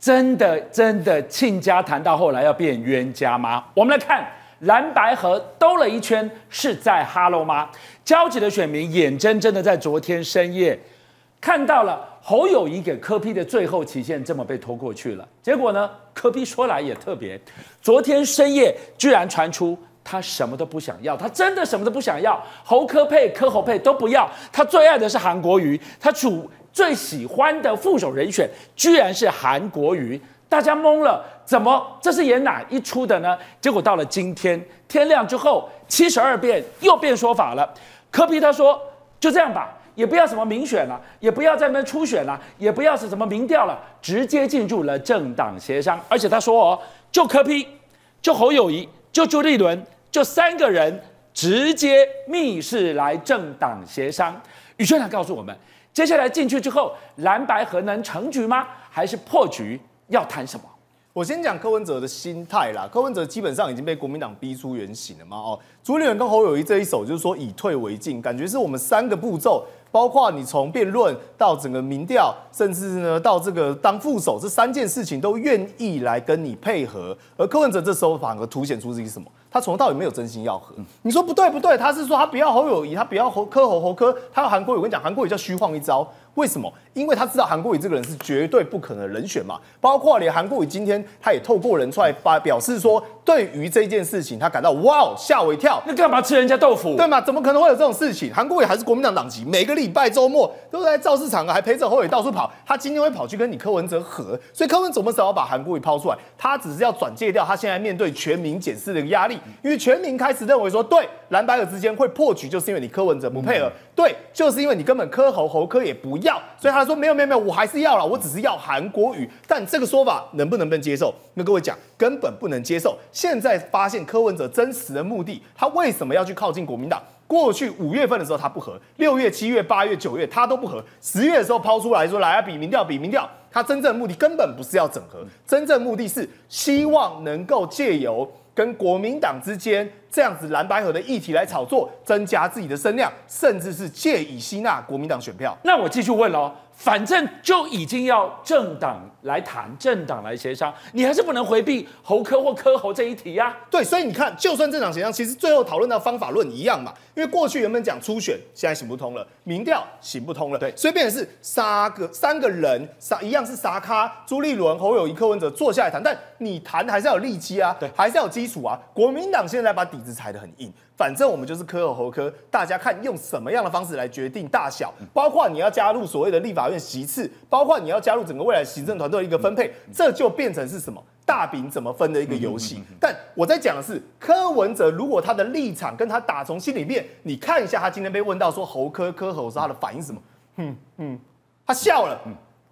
[0.00, 3.64] 真的真的亲家谈到后来要变冤家吗？
[3.74, 4.26] 我们来看
[4.60, 7.68] 蓝白河兜了一圈是在哈喽吗？
[8.04, 10.78] 焦急的选民眼睁睁的在昨天深夜
[11.40, 15.28] 看到了侯友宜给柯 P 的最后期限这么被拖过去了。
[15.42, 17.40] 结果呢，柯 P 说来也特别，
[17.82, 19.78] 昨天深夜居然传出。
[20.10, 24.26] 他什么都不想要，他真的什么都不想要，侯柯配、柯侯配都不要。
[24.50, 33.36] 他最爱的是韩国瑜，他主最喜欢的副手人选居然是韩国瑜，大家懵了，怎么这是演哪一出的呢？
[33.60, 37.68] 结果到了今天天亮之后，七十二变又变说法了。
[38.12, 38.80] 柯 P 他说
[39.18, 46.00] 就这样吧，也不要什么民选了，也不要在那边初选了，也不要是什么民调了，直接进入了政党协商。
[46.08, 46.78] 而且他说哦，
[47.10, 47.66] 就柯 P，
[48.22, 49.84] 就侯友谊，就朱立伦。
[50.12, 51.02] 就三个人
[51.34, 54.40] 直接密室来政党协商，
[54.76, 55.54] 宇轩来告诉我们，
[55.98, 58.68] 接下来进去之后，蓝白合能成局吗？
[58.88, 59.80] 还是破局？
[60.06, 60.62] 要谈什么？
[61.12, 62.88] 我先讲柯文哲的心态啦。
[62.88, 65.36] 柯文哲基本上已经被国民党逼出原形了嘛。
[65.36, 77.18] 哦，朱立伦跟侯友谊这一手就是说以退为进，感觉是我们三个步骤，包括你从辩论到整个民调，甚至呢到这个当副手，这三件事情都愿意来跟你配合。
[77.36, 79.28] 而柯文哲这时候反而凸显出自己什么？
[79.58, 84.78] 他从头到尾没有真心要和，你说不对不对，他是说他不要侯友谊，他不要侯科侯侯柯，他要韩国瑜。
[84.78, 86.08] 我跟你讲，韩国瑜叫虚晃一招。
[86.34, 86.72] 为什么？
[86.94, 89.58] 因为他知道韩国瑜这个人是绝对不可能人选嘛。
[89.80, 95.82] 包括连韩国瑜今天他也透过人出来发表示说，对于这件事情他感到哇吓我一跳。
[95.86, 96.96] 那干嘛吃人家豆腐？
[96.96, 97.20] 对吗？
[97.20, 98.32] 怎么可能会有这种事情？
[98.32, 102.50] 韩国瑜还是国民党党籍，每个礼拜周末都在造市场合，还陪着侯友到处跑。
[102.64, 106.16] 他今天会跑去跟你柯文哲和，所以柯文哲怎么要把韩国瑜抛出来？
[106.38, 113.70] 他只是要转借掉他现在面对全民检视的一个压力，因为全民开始认为说，对蓝白尔之间会破局，就是因为你柯文哲不配合。
[113.94, 119.28] 对，就是因为你根本柯侯侯柯也不要，所以他说没有没有没有，我还是要了，我只是要韩国瑜。
[119.46, 121.12] 但这个说法能不能被接受？
[121.34, 122.96] 那各位讲，根本不能接受。
[123.12, 127.02] 现在发现柯文哲真实的目的，他为什么要去靠近国民党？
[127.26, 138.30] 过去五月份的时候他不合，六月、七月、八月、九月他都不合，十月的时候抛出来说来啊比民调比民调，他真正的目的根本不是要整合，真正目的是希望能够借由。
[138.54, 145.56] 跟国民党之间这样子蓝白合的议题来炒作，增加自己的声量，甚至是借以吸纳国民党选票。
[145.62, 146.52] 那我继续问喽。
[146.72, 153.56] 反正就已经要政党来谈，政党来协商，你还是不能回避侯科或科侯这一题呀、啊。
[153.70, 156.92] 对，所以你看，就算政党协商，其实最后讨论到方法论一样嘛。
[157.14, 168.78] 因为过去原本讲初选，现在行不通了，民调行不通了，对，所以变成是三个三个人，三一样是沙咖，朱立伦、侯友谊、柯文哲坐下来谈，但你谈还是要有利基啊，对，还是要有基础啊。
[168.94, 170.72] 国民党现在把底子踩得很硬。
[170.96, 182.82] 反正我们就是科和侯科，大家看用什么样的方式来决定大小，包括你要加入所谓的立法院席次，包括你要加入整个未来行政团队的一个分配，这就变成是什么大饼怎么分的一个游戏。
[183.00, 190.20] 但我在讲的是柯文哲，如果他的立场跟他打从心里面，你看一下他今天被问到说侯科科侯是他的反应是什么？
[190.56, 191.18] 嗯嗯，
[191.66, 192.20] 他笑了，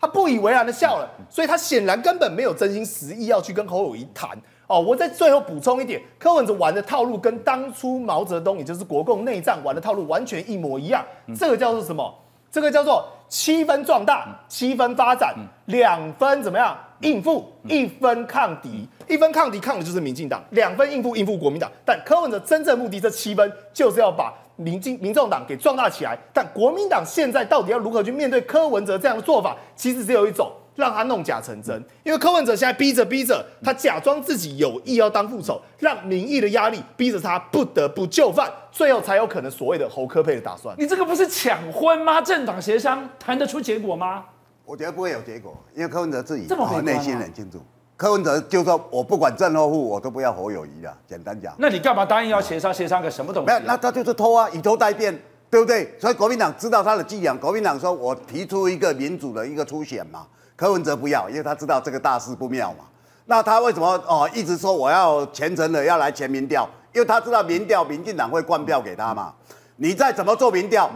[0.01, 4.31] 他不以为然的笑了，所以他显然根本没有真心实意要去跟侯友谊谈。
[4.67, 11.05] 哦，我在最后补充一点，柯文哲玩的套路跟当初毛泽东，也就是国共内战玩的套路完全一模一样。
[11.39, 12.13] 这个叫做什么？
[12.51, 15.35] 这个叫做七分壮大，七分发展，
[15.67, 16.77] 两分怎么样？
[17.01, 21.71] 应付，一分抗敌，一分抗敌抗的就是民进党，两分应付应付国民党。
[21.85, 26.19] 但柯文哲真正目的这七分，就是要把民进民众党给壮大起来。
[26.33, 29.55] 但国民党现在到底要如何去面对柯文哲这样的做法？
[29.75, 30.51] 其实只有一种。
[30.77, 40.77] 让他弄假成真，因为柯文哲现在逼着逼着他假装自己有意要当副手，让民意的压力逼着他不得不就范，最后才有可能所谓的侯科配的打算。
[40.79, 42.21] 你这个不是抢婚吗？
[42.21, 44.25] 政党协商谈得出结果吗？
[44.65, 47.59] 我觉得不会有结果，因为柯文哲自己这么内心很清楚。
[47.97, 52.75] 柯文哲就说：“我不管正或负，我都不要侯友谊了。”简单讲，那你干嘛答应要协商？
[52.75, 53.59] 协商个什么东西、啊？
[53.59, 55.95] 没有，那他就是偷啊，以偷代变，对不对？
[55.99, 60.27] 所以国民党知道他的伎俩，国民党说：“我提出一个民主的一个初选嘛。”
[60.57, 62.87] 柯文哲不要，因为他知道这个大事不妙嘛。
[63.27, 66.69] 那他为什么哦一直说我要虔诚的要来全民调？
[66.95, 69.35] 因为他知道民调民进党会灌票给他嘛。
[69.77, 70.91] 你再怎么做民调，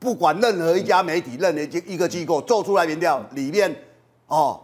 [0.00, 3.72] 不管任何一家媒体、任何一个机构做出来民调里面，
[4.26, 4.60] 哦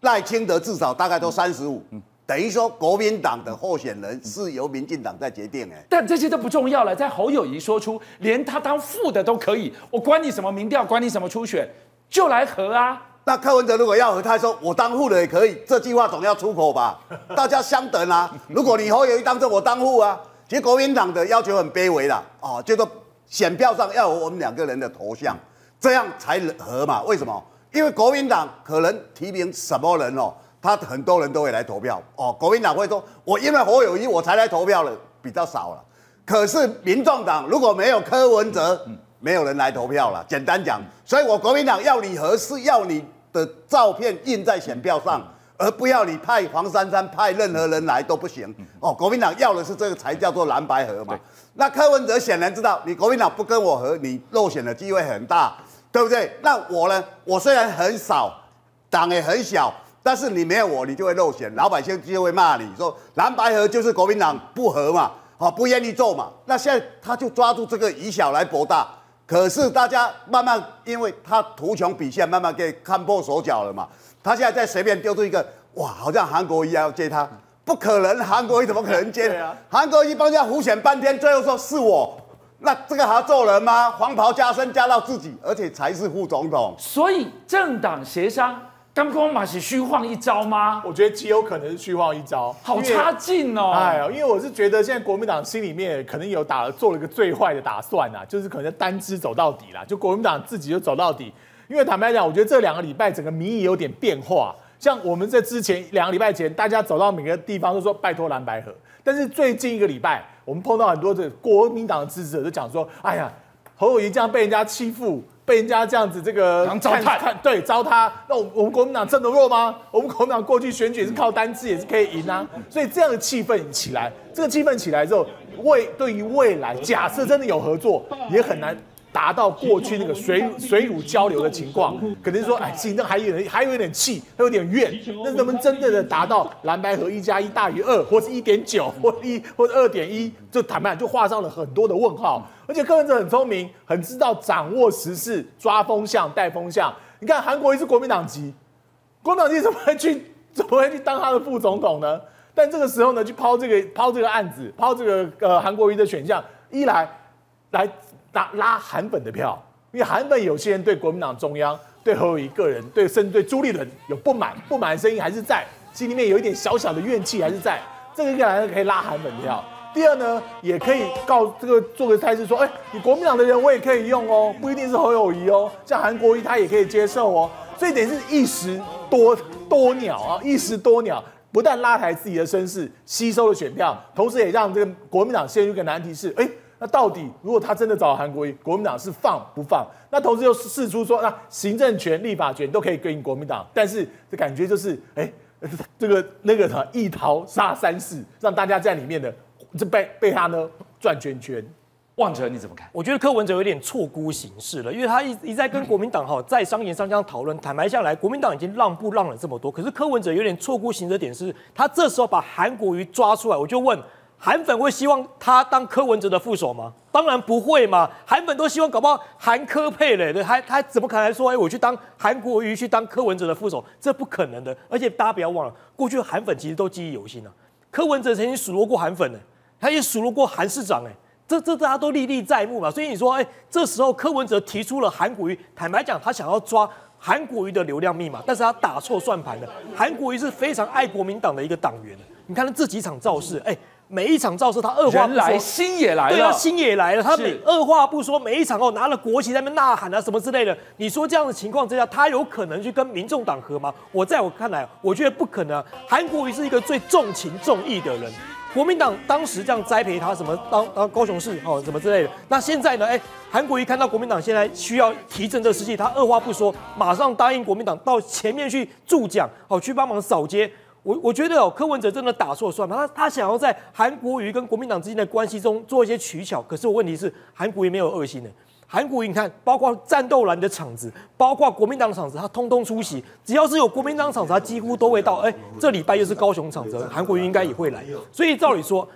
[0.00, 1.80] 赖清德至少大概都三十五，
[2.26, 5.84] 等于说国民党的候选人是由民进党在决定哎。
[5.88, 11.68] 但这些都不重要了，在侯友宜说出连他当副的都可以，我管你什么民调，管你什么初选，
[12.08, 13.00] 就来合啊。
[13.26, 16.98] 那柯文哲如果要和他说我当副的也可以，这句话总要出口吧？
[17.34, 18.30] 大家相等啊。
[18.48, 20.20] 如果你侯友谊当政，我当副啊。
[20.46, 22.86] 其实国民党的要求很卑微啦哦，就说
[23.26, 25.34] 选票上要有我们两个人的头像，
[25.80, 27.02] 这样才合嘛。
[27.04, 27.42] 为什么？
[27.72, 32.30] 因为国民党可能提名什么人哦，他很多人都会来投票哦。
[32.38, 34.92] 国民党会说，我因为侯友谊我才来投票了，
[35.22, 35.82] 比较少了。
[36.26, 38.86] 可是民众党如果没有柯文哲，
[39.20, 40.22] 没有人来投票了。
[40.28, 43.02] 简单讲，所以我国民党要你合适，要你
[43.34, 45.20] 的照片印在选票上，
[45.58, 48.54] 而不要你派黄珊珊派任何人来都不行。
[48.78, 51.18] 哦，国民党要的是这个才叫做蓝白合嘛。
[51.54, 55.56] 那柯文哲显然知道，你国民党不跟我合，你落选的机会很大，
[55.90, 56.38] 对不对？
[56.42, 57.04] 那我呢？
[57.24, 58.32] 我虽然很少，
[58.88, 66.30] 党也很小，但是你没有我，你就会落选，老百姓就会骂你说蓝白合就是国民党不合嘛，哦，不愿意做嘛。
[66.44, 68.88] 那现在他就抓住这个以小来博大，
[69.26, 73.88] 可是大家慢慢因为他图穷匕现，慢慢给看破手脚了嘛。
[74.22, 75.44] 他现在再随便丢出一个，
[75.74, 77.28] 哇，好像韩国瑜要接他。
[77.64, 79.42] 不可能，韩国瑜怎么可能接？
[79.70, 82.14] 韩国瑜帮人家胡选半天，最后说是我，
[82.58, 83.90] 那这个还要揍人吗？
[83.92, 86.74] 黄袍加身加到自己，而且才是副总统。
[86.78, 88.60] 所以政党协商，
[88.94, 90.80] 刚刚马是虚晃一招吗？
[90.86, 93.72] 我觉得极有可能是虚晃一招，好差劲哦！
[93.72, 101.32] 哎呀，因为我是觉得现在国民党心里面可能有打了做了一个最坏的打算呐、啊，就是可能单支走到底啦，就国民党自己就走到底。
[101.66, 104.54] 因为坦白讲，我觉得这两个礼拜整个民意有点变化。
[104.78, 113.32] 像我们在之前两个礼拜前，大家走到每个地方都说拜托蓝白河，但是最近一个礼拜，我们碰到很多的国民党的支持者，都讲说，哎呀，
[113.74, 119.76] 侯友宜这样被人家欺负，被人家这样子这个糟蹋，对糟蹋，那我我们国民党这么弱吗？
[119.90, 125.26] 我们国民党过去选举是靠单支也是可以赢啊，所以这样的气氛起来，这个气氛起来之后，
[125.58, 128.76] 未对于未来，假设真的有合作，也很难。
[129.14, 142.44] 达到过去那个水 水乳交流的情况，可能说，哎，行政还有点还有一点气，还有点怨，那能不能真正的达到蓝白合一加一大于二，或是一点九，或一或者二点一，就坦白就画上了很多的问号。
[142.66, 146.92] 而且柯文哲很聪明，很知道掌握时势，抓风向，带风向。
[147.20, 148.52] 你看韩国瑜是国民党籍，
[149.22, 152.20] 国民党籍怎么会去 怎么会去当他的副总统呢？
[152.52, 157.08] 但这个时候呢，去抛这个抛这个案子，抛这个呃韩国瑜的选项，一来
[157.70, 157.88] 来。
[158.34, 159.58] 拉拉韩粉的票，
[159.92, 167.80] 因为韩粉有些人对国民党中央、对侯友宜个人、对甚至对朱立伦有不满，不满的声音还是在心里面有一点小小的怨气还是在，
[168.14, 169.64] 这个一来可以拉韩粉票。
[169.94, 177.48] 第二呢，也可以告这个做个态势说，哎，你国民党的人我也可以用哦，不一定是侯友宜哦，像韩国瑜他也可以接受哦，
[177.78, 179.36] 所以等于是一石多
[179.68, 181.22] 多鸟啊，一石多鸟，
[181.52, 186.48] 不但拉抬自己的声势，吸收了选票，同时也让这个国民党陷入一个难题是，哎。
[186.84, 189.86] 那到底，如果他真的找韩国瑜，国民党是放不放？
[190.10, 195.32] 那同时又释出说，那行政权、立法权都可以给你国民党，但是这感觉就是，哎，
[195.98, 199.34] 这个那个什么一桃杀三士，让大家在里面的
[199.78, 200.68] 这被被他呢
[201.00, 201.66] 转圈圈。
[202.16, 202.86] 望哲你怎么看？
[202.92, 213.98] 我觉得柯文哲有点错估形势了，因为他一一再跟国民党哈在商言商这样讨论，坦白下来，国民党已经让步让了这么多，可是柯文哲有点错估形势的点是，他这时候把韩国瑜抓出来，我就问。
[214.44, 216.92] 韩粉会希望他当柯文哲的副手吗？
[217.10, 218.06] 当然不会嘛！
[218.26, 223.82] 韩粉都希望搞不好韩科配嘞，对，还还怎么可能说哎，我去当韩国瑜去当柯文哲的副手？
[223.98, 224.76] 这不可能的。
[224.90, 227.50] 而且大家不要忘了，过去韩粉其实都记忆犹新啊。
[227.90, 229.38] 柯文哲曾经数落过韩粉呢，
[229.80, 231.10] 他也数落过韩市长哎，
[231.48, 232.90] 这这大家都历历在目嘛。
[232.90, 236.86] 所以你说哎，这时候柯文哲提出了韩国瑜，坦白讲，他想要抓
[237.18, 239.68] 韩国瑜的流量密码，但是他打错算盘了。
[239.96, 242.14] 韩国瑜是非常爱国民党的一个党员，
[242.46, 243.74] 你看他这几场造势，哎。
[244.08, 247.22] 每一场造势，他二话不说，来心也来了，对啊，心也来了。
[247.22, 250.76] 他每二话不说，每一场哦，拿了国旗在那边呐喊啊，什么之类的。
[250.98, 253.92] 你说这样的情况之下，他有可能去跟民众党和吗？
[254.12, 255.82] 我在我看来，我觉得不可能。
[256.06, 258.30] 韩国瑜是一个最重情重义的人，
[258.72, 262.30] 国民党当时这样栽培他，什么当当高雄市哦，什么之类的。
[262.48, 263.06] 那现在呢？
[263.06, 263.18] 哎，
[263.50, 270.70] 韩国瑜看到国民党现在需要提振这士气，他二话不说，马上答应国民党到前面去助讲，哦，去帮忙扫街。
[271.04, 278.50] 我我觉得哦，柯文哲真的打错算盘，他他想要在韩国瑜跟国民党之间的关系中做一些取巧，可是我问题是韩国瑜没有恶心的，
[278.86, 285.36] 韩国瑜你看，包括战斗蓝的场子，包括国民党的场子，他通通出席，只要是有国民党场子，他几乎都会到。
[285.36, 289.06] 哎，这礼拜又是高雄场子，韩国瑜应该也会来，所以照理说。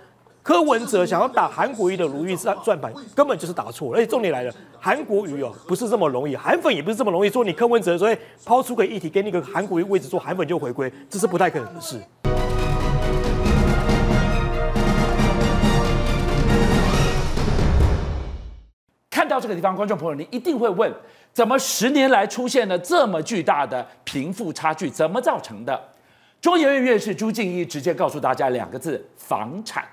[0.41, 3.97] 柯文哲想要打韩国瑜的如意算算盘，根本就是打错了。
[3.97, 7.29] 而且重点来了，韩国瑜哦不是这么容易，韩粉也不是这么容易。
[7.29, 11.99] 说你柯文哲所以抛出个议题给你个韩国瑜位置，说韩粉就回归，这是不太可能的事。
[19.11, 20.91] 看到这个地方，观众朋友，你一定会问：
[21.33, 24.89] 怎么十年来出现了这么巨大的贫富差距？
[24.89, 25.79] 怎么造成的？
[26.41, 29.83] 中研院院士朱敬一直接告诉大家两个字：房产。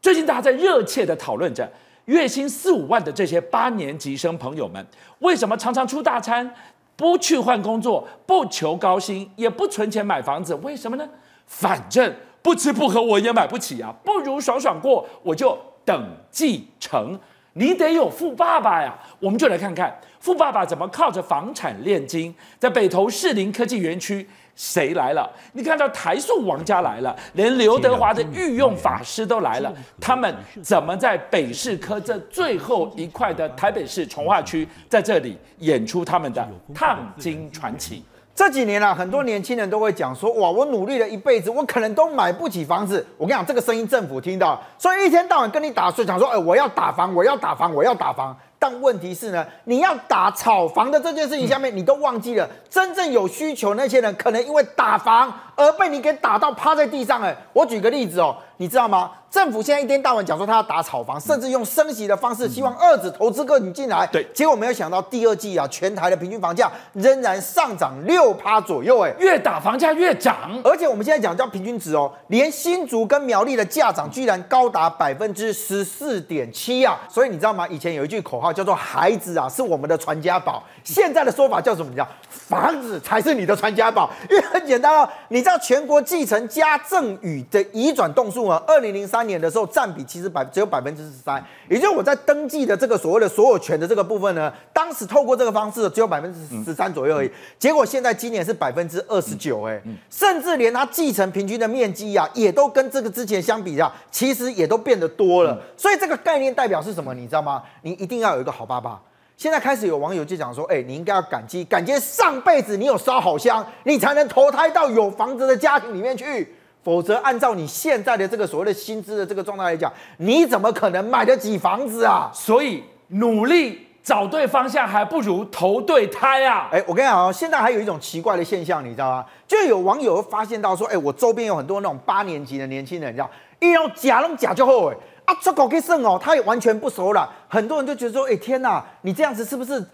[0.00, 1.70] 最近大家在热切的讨论着
[2.04, 4.86] 月薪四五万的这些八年级生朋友们，
[5.18, 6.54] 为什么常常出大餐，
[6.96, 11.06] 不去换工作，不求高薪，也不存钱买房子，为什么呢？
[11.46, 17.18] 反正不吃不喝我也买不起啊，不如爽爽过，我就等继承。
[17.58, 18.96] 你得有富爸爸呀！
[19.18, 24.26] 我们就来看看富爸爸怎么靠着房产炼金，在北投士林科技园区。
[24.54, 25.28] 谁来了？
[25.52, 29.72] 你看到台塑王家来了，连刘德华的御用法师都来了。
[30.00, 38.02] 他们怎么在北市科这最后一块的台北市从化区，在这里演出他们的烫金传奇？
[38.38, 43.04] 这几年啊，很多年轻人都会讲说：哇，我努力了一辈子，我可能都买不起房子。
[43.16, 48.36] 我跟你讲，这个声音政府听到，所以一天到晚跟你打碎，讲说：哎，我要打房，我要打房，我要打房。
[48.60, 57.20] 但问题是呢，你要打炒房的这件事情下面，你都忘记了真正有需求那些人，可能因为打房而被你给打到趴在地上。
[57.20, 59.10] 哎，我举个例子哦，你知道吗？
[59.30, 64.06] 政府现在一天到晚讲说他要打炒房，甚至用升息的方式，希望二子投资客你进来。
[64.06, 69.00] 对，结果没有想到第二季啊，全台的平均房价仍然上涨六趴左右。
[69.00, 76.98] 哎，越打房价越涨，而且我们现在讲叫平均值哦，连新竹跟苗栗的价涨居然高达百分之十四点七啊！
[77.08, 77.68] 所以你知道吗？
[77.68, 81.94] 以前有一句口号叫做“孩子啊是我们的传家宝”，现在的说法叫什么？
[81.94, 84.10] 叫房子才是你的传家宝。
[84.30, 88.62] 因为很简单哦，你知道全国继承加赠与的移转动数吗？
[88.66, 89.18] 二零零三。
[89.18, 97.30] 三年的时候，占比其实百只有百分之十三，也就是我在登记的这个所谓的所有权的这个部分呢，当时透过这个方式只有百分之十三左右而已。
[97.58, 105.60] 结果现在今年是百分之二十九，哎，甚至连它继承平均的面积呀，也都跟这个之前相比啊，其实也都变得多了。
[105.76, 107.12] 所以这个概念代表是什么？
[107.12, 107.64] 你知道吗？
[107.82, 109.00] 你一定要有一个好爸爸。
[109.36, 116.54] 现在开始有网友就讲说，哎，你应该要感激，感激上辈子你有烧好香，你才能投胎到有房子的家庭里面去。
[116.82, 122.30] 否则，按照你现在的这个所谓的薪资的这个状态来讲，你怎么可能买得起房子啊？
[122.32, 126.68] 所以努力找对方向，还不如投对胎啊！
[126.72, 129.26] 哎，我跟你讲哦，现在还有一种奇怪的现象，你知道吗？
[129.46, 133.30] 就有网友发现到说，哎，我周边有很多那种八年级的年轻人，你知道，
[133.60, 137.30] 一要假弄假就后悔啊，出国去算哦，他也完全不熟了。
[137.48, 139.84] 很多人就觉得说，哎，天哪，你这样子是不是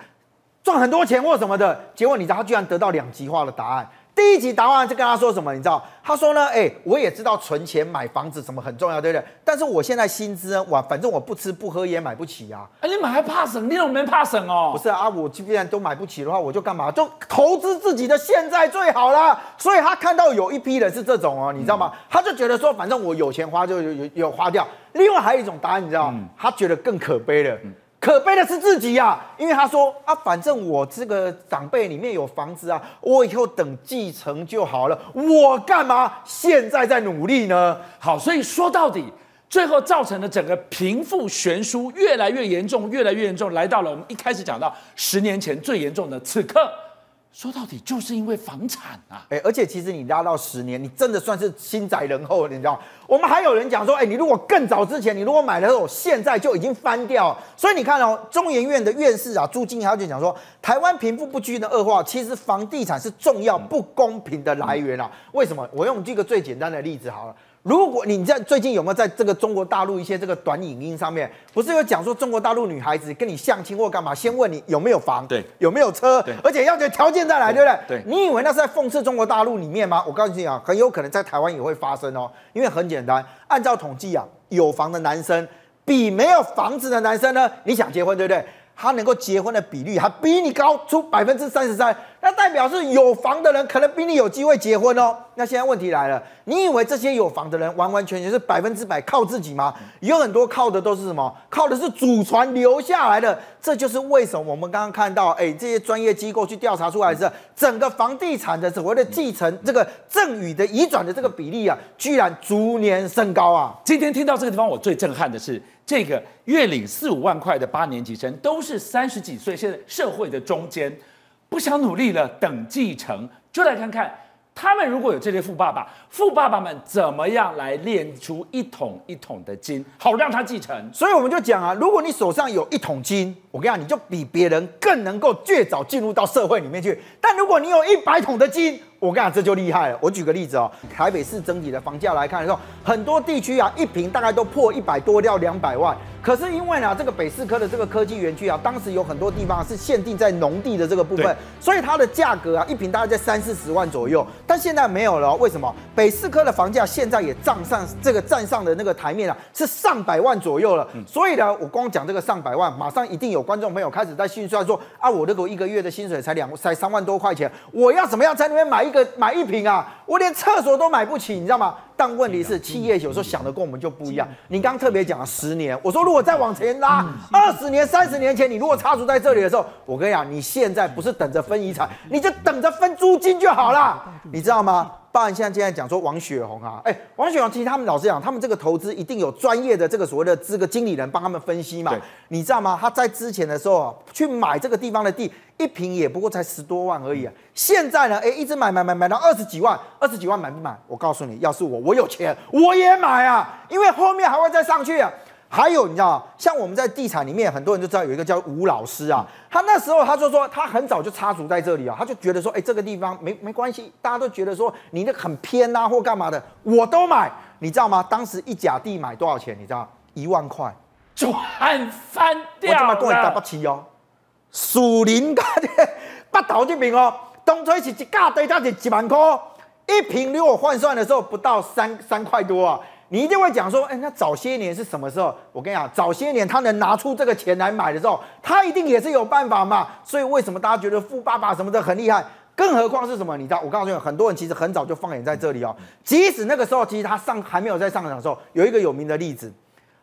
[0.62, 1.80] 赚很多钱或什么的？
[1.94, 3.88] 结果你知道，他居然得到两极化的答案。
[4.14, 5.84] 第一集答案就跟他说什么，你知道？
[6.02, 9.24] 他说呢，哎、欸，我也知道存钱买房子什么很重要，对不对？
[9.44, 12.68] 但是我现在薪资，我反正我不吃不喝也买不起啊。
[12.80, 13.68] 哎、欸，你买还怕省？
[13.68, 14.70] 你怎么没怕省哦？
[14.76, 16.92] 不是啊，我既然都买不起的话，我就干嘛？
[16.92, 19.40] 就投资自己的现在最好啦。
[19.58, 21.90] 所以他看到有一批人是这种哦，你知道吗？
[21.92, 24.66] 嗯、他就觉得说，反正我有钱花就有有有花掉。
[24.92, 26.18] 另外还有一种答案，你知道吗？
[26.20, 27.58] 嗯、他觉得更可悲了。
[27.64, 27.74] 嗯
[28.04, 37.80] 可悲的是自己呀、因为他说啊，反正我这个长辈里面有房子啊，我以后等继承就好了，我干嘛现在在努力呢？
[37.98, 39.02] 好，所以说到底，
[39.48, 46.70] 最后造成了整个贫富悬殊越来越严重，越来越严重，来到了我们一开始讲到十年前最严重的此刻。
[47.34, 52.80] 说到底就是因为房产啊，哎，而且其实你拉到十年，你真的算是心窄人厚，你知道？
[53.08, 57.36] 我们还有人讲说，哎，你如果更早之前，你如果买的时候，现在就已经翻掉。
[57.56, 65.10] 所以你看哦，中研院的院士啊朱经纬他就讲说，台湾贫富不均的恶化，其实房地产是重要不公平的来源啊。
[65.32, 65.68] 为什么？
[65.72, 67.34] 我用这个最简单的例子好了。
[67.64, 78.02] 如果你在最近有没有在这个中国大陆一些这个短影音上面，不是有讲说中国大陆女孩子跟你相亲或干嘛，先问你有没有房，对，有没有车，对，而且要求条件再来，对，对不对？
[78.02, 80.04] 对，你以为那是在讽刺中国大陆里面吗？
[80.06, 85.48] 我告诉你啊，很有可能在台湾也会发生哦，因为很简单，按照统计啊，有房的男生
[85.86, 88.44] 比没有房子的男生呢，你想结婚对不对？
[88.76, 95.14] 他能够结婚的比率还比你高出百分之三十三，那代表是有房的人可能比你有机会结婚哦。
[95.34, 99.74] 那现在问题来了，你以为这些有房的人完完全全是百分之百靠自己吗？
[100.00, 101.30] 有很多靠的都是什么？
[101.50, 103.38] 靠的是祖传留下来的。
[103.60, 113.78] 这就是为什么我们刚刚看到，哎，这些专业机构去调查出来是整个房地产的所谓的继承这个赠与的移转的这个比例啊，居然逐年升高啊！
[113.84, 115.60] 今天听到这个地方，我最震撼的是。
[115.86, 120.90] 这个月领四五万块的八年级生，都是三十几岁，现在社会的中间，
[121.54, 124.12] 不想努力了，等继承，就来看看。
[124.56, 130.74] 他们如果有这些富爸爸，富爸爸们怎么样来炼出一桶一桶的金，好让他继承？
[130.92, 137.00] 所以我们就讲啊，如果你手上有一桶金，我跟你讲，你就比别人更能够越早进入到社会里面去。
[137.20, 139.98] 但如果你有一百桶的金，我跟你讲，这就厉害了。
[140.00, 145.96] 我举个例子哦，台北市整体的房价来看的时候，很多地区啊，一平大概都破一百多到两百万。
[146.24, 154.26] 可是因为呢，这个北四科的这个科技园区啊，当时有很多地方是限定在农地的这个部分，所以它的价格啊，一平大概在三四十万左右。
[154.46, 155.72] 但现在没有了，为什么？
[155.94, 160.88] 北四科的房价现在也涨上这个站上的那个台面啊，是上百万左右了。
[161.06, 169.86] 所以呢，我光讲这个上百万，马上一定有观众朋友开始在心算说啊，我这个一个月的薪水才两才三万多块钱，我要怎么样在那边买一个买一平啊？
[170.06, 171.74] 我连厕所都买不起，你知道吗？
[171.96, 174.26] 但问题是，企业有时候想的跟我们就不一样。
[174.48, 184.92] 你刚特别讲了十年，我说如果再往前拉二十年、三十年前，你如果插足在这里的时候，我跟你讲，你现在不是等着分遗产，你就等着分租金就好了，你知道吗？
[185.10, 191.92] 包含现在现在讲说王雪红啊，哎，王雪红其实他们老实讲，他们这个投资一定有专业的这个所谓的这个经理人帮他们分析嘛。
[192.28, 192.78] 你知道吗？
[192.80, 197.32] 他在之前的时候啊，去买这个地方的地，一平也不过才十多万而已啊。
[197.54, 200.76] 现在呢，哎，一直买买买买到二十几万，二十几万买不买？
[200.88, 205.08] 我告诉你，要是我，我有钱我也买啊，因为后面还会再上去啊。
[205.54, 206.24] 还有你知道吗？
[206.36, 217.30] 像我们在地产里面，很多人都知道有一个叫吴老师啊，他那时候他就说，他很早就插足在这里啊，他就觉得说，哎，这个地方没没关系，大家都觉得说你那很偏呐、啊，或干嘛的，我都买，
[217.60, 218.04] 你知道吗？
[218.10, 219.56] 当时一甲地买多少钱？
[219.56, 219.88] 你知道？
[220.14, 220.74] 一万块，
[221.14, 221.32] 赚
[222.10, 222.78] 翻掉了。
[222.78, 223.84] 我这么跟你打不起哦，
[224.50, 225.68] 树林价的
[226.32, 229.16] 八岛这边哦，当初是一甲地价是一万块，
[229.86, 232.80] 一平如果换算的时候不到三三块多啊。
[233.08, 235.34] 你一定会讲说，哎，那早些年是什么时候？
[235.52, 239.88] 我跟你讲，早些年他能拿出这个钱来买的时候，他一定也是有办法嘛。
[240.02, 242.24] 所以为什么大家觉得富爸爸什么的很厉害？
[242.56, 243.36] 更何况是什么？
[243.36, 245.74] 你知道，我告诉你，很多人其实很早就放眼在这里哦。
[246.02, 249.52] 即使那个时候，其实他上还没有在上场的时候，有一个有名的例子，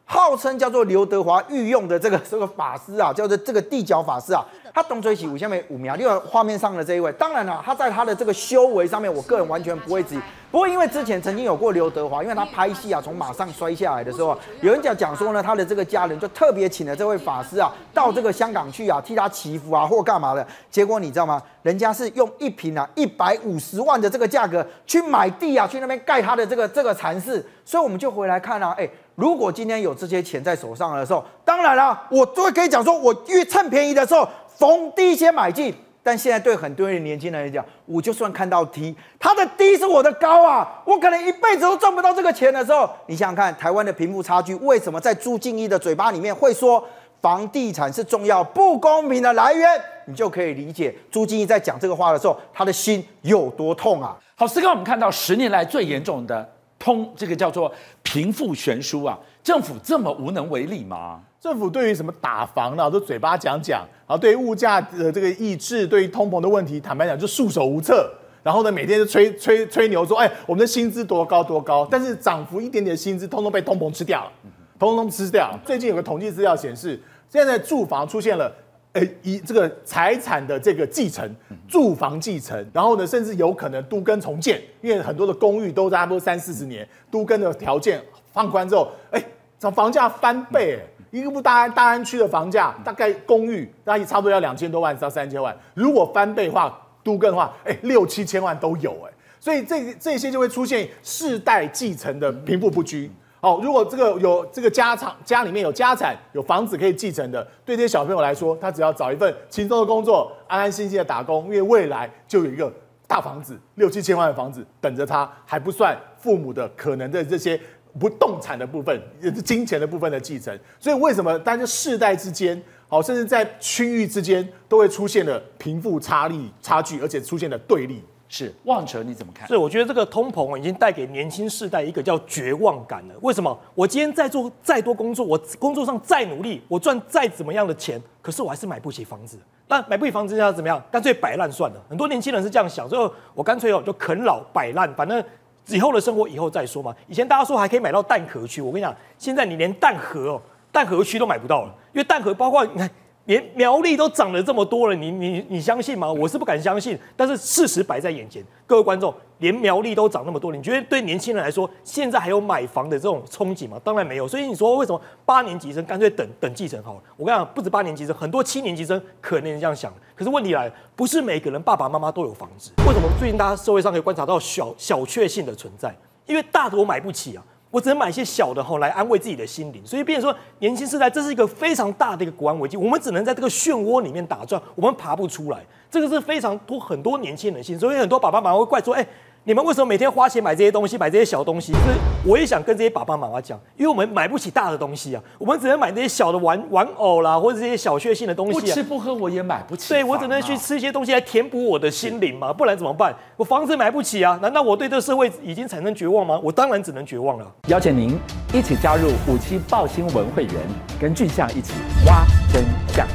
[0.05, 4.45] 号称叫做刘德华御用的这个这个法师啊，叫做这个地角法师啊。
[4.73, 10.19] 他东吹西舞下面五秒，另外画面上的这一位，当然了，他在他的这个修为上面，我个人完全不会质疑。
[10.51, 20.45] 不过因为之前曾经有过刘德华，因为他拍戏啊，从马上摔下来的时候，有人讲讲说呢，他的这个家人就特别请了这位法师啊，到这个香港去啊，替他祈福啊，或干嘛的。
[20.69, 21.41] 结果你知道吗？
[21.63, 27.43] 人家是用一瓶啊一百五十万的这个价格去买地啊，去那边盖他的这个这个禅寺。
[27.63, 34.27] 所以我们就回来看啊，哎，如果今天有这些钱在手上的时候，当然了，我就会可以讲说，我越趁便宜的时候。
[34.57, 46.83] 逢低先买进，但现在对很多人年轻人来讲，我就算看到低，它的低是我的高啊，我可能一辈子都赚不到这个钱的时候，你想想看，台湾的贫富差距为什么在朱敬一的嘴巴里面会说
[47.21, 49.69] 房地产是重要不公平的来源？
[50.05, 54.17] 你就可以理解朱敬一在讲这个话的时候，他的心有多痛啊！
[54.35, 61.21] 好，四哥，我们看到十年来最严重的通，这个叫做贫富悬殊啊，政府这么无能为力吗？
[61.41, 68.07] 政府对于什么打房呢，都嘴巴讲讲，然后对物价的这个抑制，对于通膨的问题，坦白讲就束手无策。
[68.43, 74.31] 然后呢，每天就吹 吹吹牛说，哎，我们的薪资多高多高，但是涨幅一点点的薪资，通通被通膨吃掉了，
[74.77, 75.59] 通通吃掉。
[75.65, 78.51] 最近有个统计资料显示，现在住房出现了，
[78.93, 81.27] 呃，一这个财产的这个继承，
[81.67, 87.99] 住房继承，然后呢，甚至有可能都更重建，因为很多的公寓都差不多三四十年，都更的条件
[88.31, 89.23] 放宽之后，哎，
[89.57, 90.79] 涨房价翻倍，
[91.11, 103.11] 一个不大安大安区的房价，大概公寓大概差不多要两千多万到三千万，如果翻倍的话，都更的话，哎，六七千万都有哎，所以这这些就会出现世代继承的贫富不居。
[103.41, 112.71] 哦，如果这个有这个家产，家里面有家产，有房子可以继承的，对这些小朋友来说，他只要找一份轻松的工作，安安心心的打工，因为未来就有一个
[113.05, 117.59] 大房子，六七千万的房子等着他，还不算父母的可能的这些。
[117.99, 128.03] 不动产的部分也是金钱的部分的继承，所以为什么大家世代之间，好，甚至在区域之间都会出现了贫富差力差距，而且出现了对立。
[128.33, 129.45] 是望哲你怎么看？
[129.45, 133.15] 所以我觉得这个通膨已经带给年轻世代一个叫绝望感了。
[133.19, 133.59] 为什么？
[133.75, 139.37] 我今天在做再多工作，我工作上再努力，我赚再怎么样的钱，可是我还是买不起房子。
[139.67, 140.81] 那买不起房子要怎么样？
[140.89, 141.83] 干脆摆烂算了。
[141.89, 145.21] 很多年轻人是这样想，所以我干脆哦就啃老摆烂，反正。
[145.67, 146.95] 以后的生活以后再说嘛。
[147.07, 152.89] 以前大家说还可以买到蛋壳区，我跟你讲，现在你连蛋壳哦，蛋壳区都买不到了，因为蛋壳包括你看，
[153.31, 156.11] 连苗栗都涨了这么多了，你你你相信吗？
[156.11, 163.79] 我是不敢相信，但是事实摆在眼前，各位观众，连苗栗都涨那么多，你觉得对年轻人来说，现在还有买房的这种憧憬吗？
[163.85, 164.27] 当然没有。
[164.27, 167.01] 所以你说为什么八年级生干脆等等继承好了？
[167.15, 169.93] 我跟你讲，不止八年级生，很多七年级生可能这样想。
[170.13, 172.73] 可是问题来了，不是每个人爸爸妈妈都有房子。
[172.85, 175.95] 为什么最近大家社会上可以观察到小小确幸的存在？
[176.25, 177.43] 因为大的我买不起啊。
[177.71, 189.07] 我只能买一些小的吼来安慰自己的心灵，所以变成说年轻世代这是一个非常大的一个国安危机，我们只能在这个漩涡里面打转，我们爬不出来，这个是非常多很多年轻人心，所以很多爸爸妈妈会怪说，哎，
[189.43, 191.73] 你们为什么每天花钱买这些东西，买这些小东西？
[191.73, 191.85] 就是
[192.23, 198.61] 我也想跟这些爸爸妈妈讲，因为我们买不起大的东西啊，我们只能买这些小的玩玩偶啦，或者这些小确幸的东西啊。
[198.61, 203.15] 不吃不喝我也买不起，对，我只能去吃一些东西来填补我的心灵嘛，不然怎么办？
[203.35, 206.39] 我房子买不起啊，难道我对这个社会已经产生绝望吗？
[206.43, 207.51] 我当然只能绝望了。
[207.65, 208.15] 邀请您
[208.53, 210.53] 一起加入五七爆新闻会员，
[210.99, 211.73] 跟俊相一起
[212.05, 212.23] 挖
[212.53, 213.07] 真相。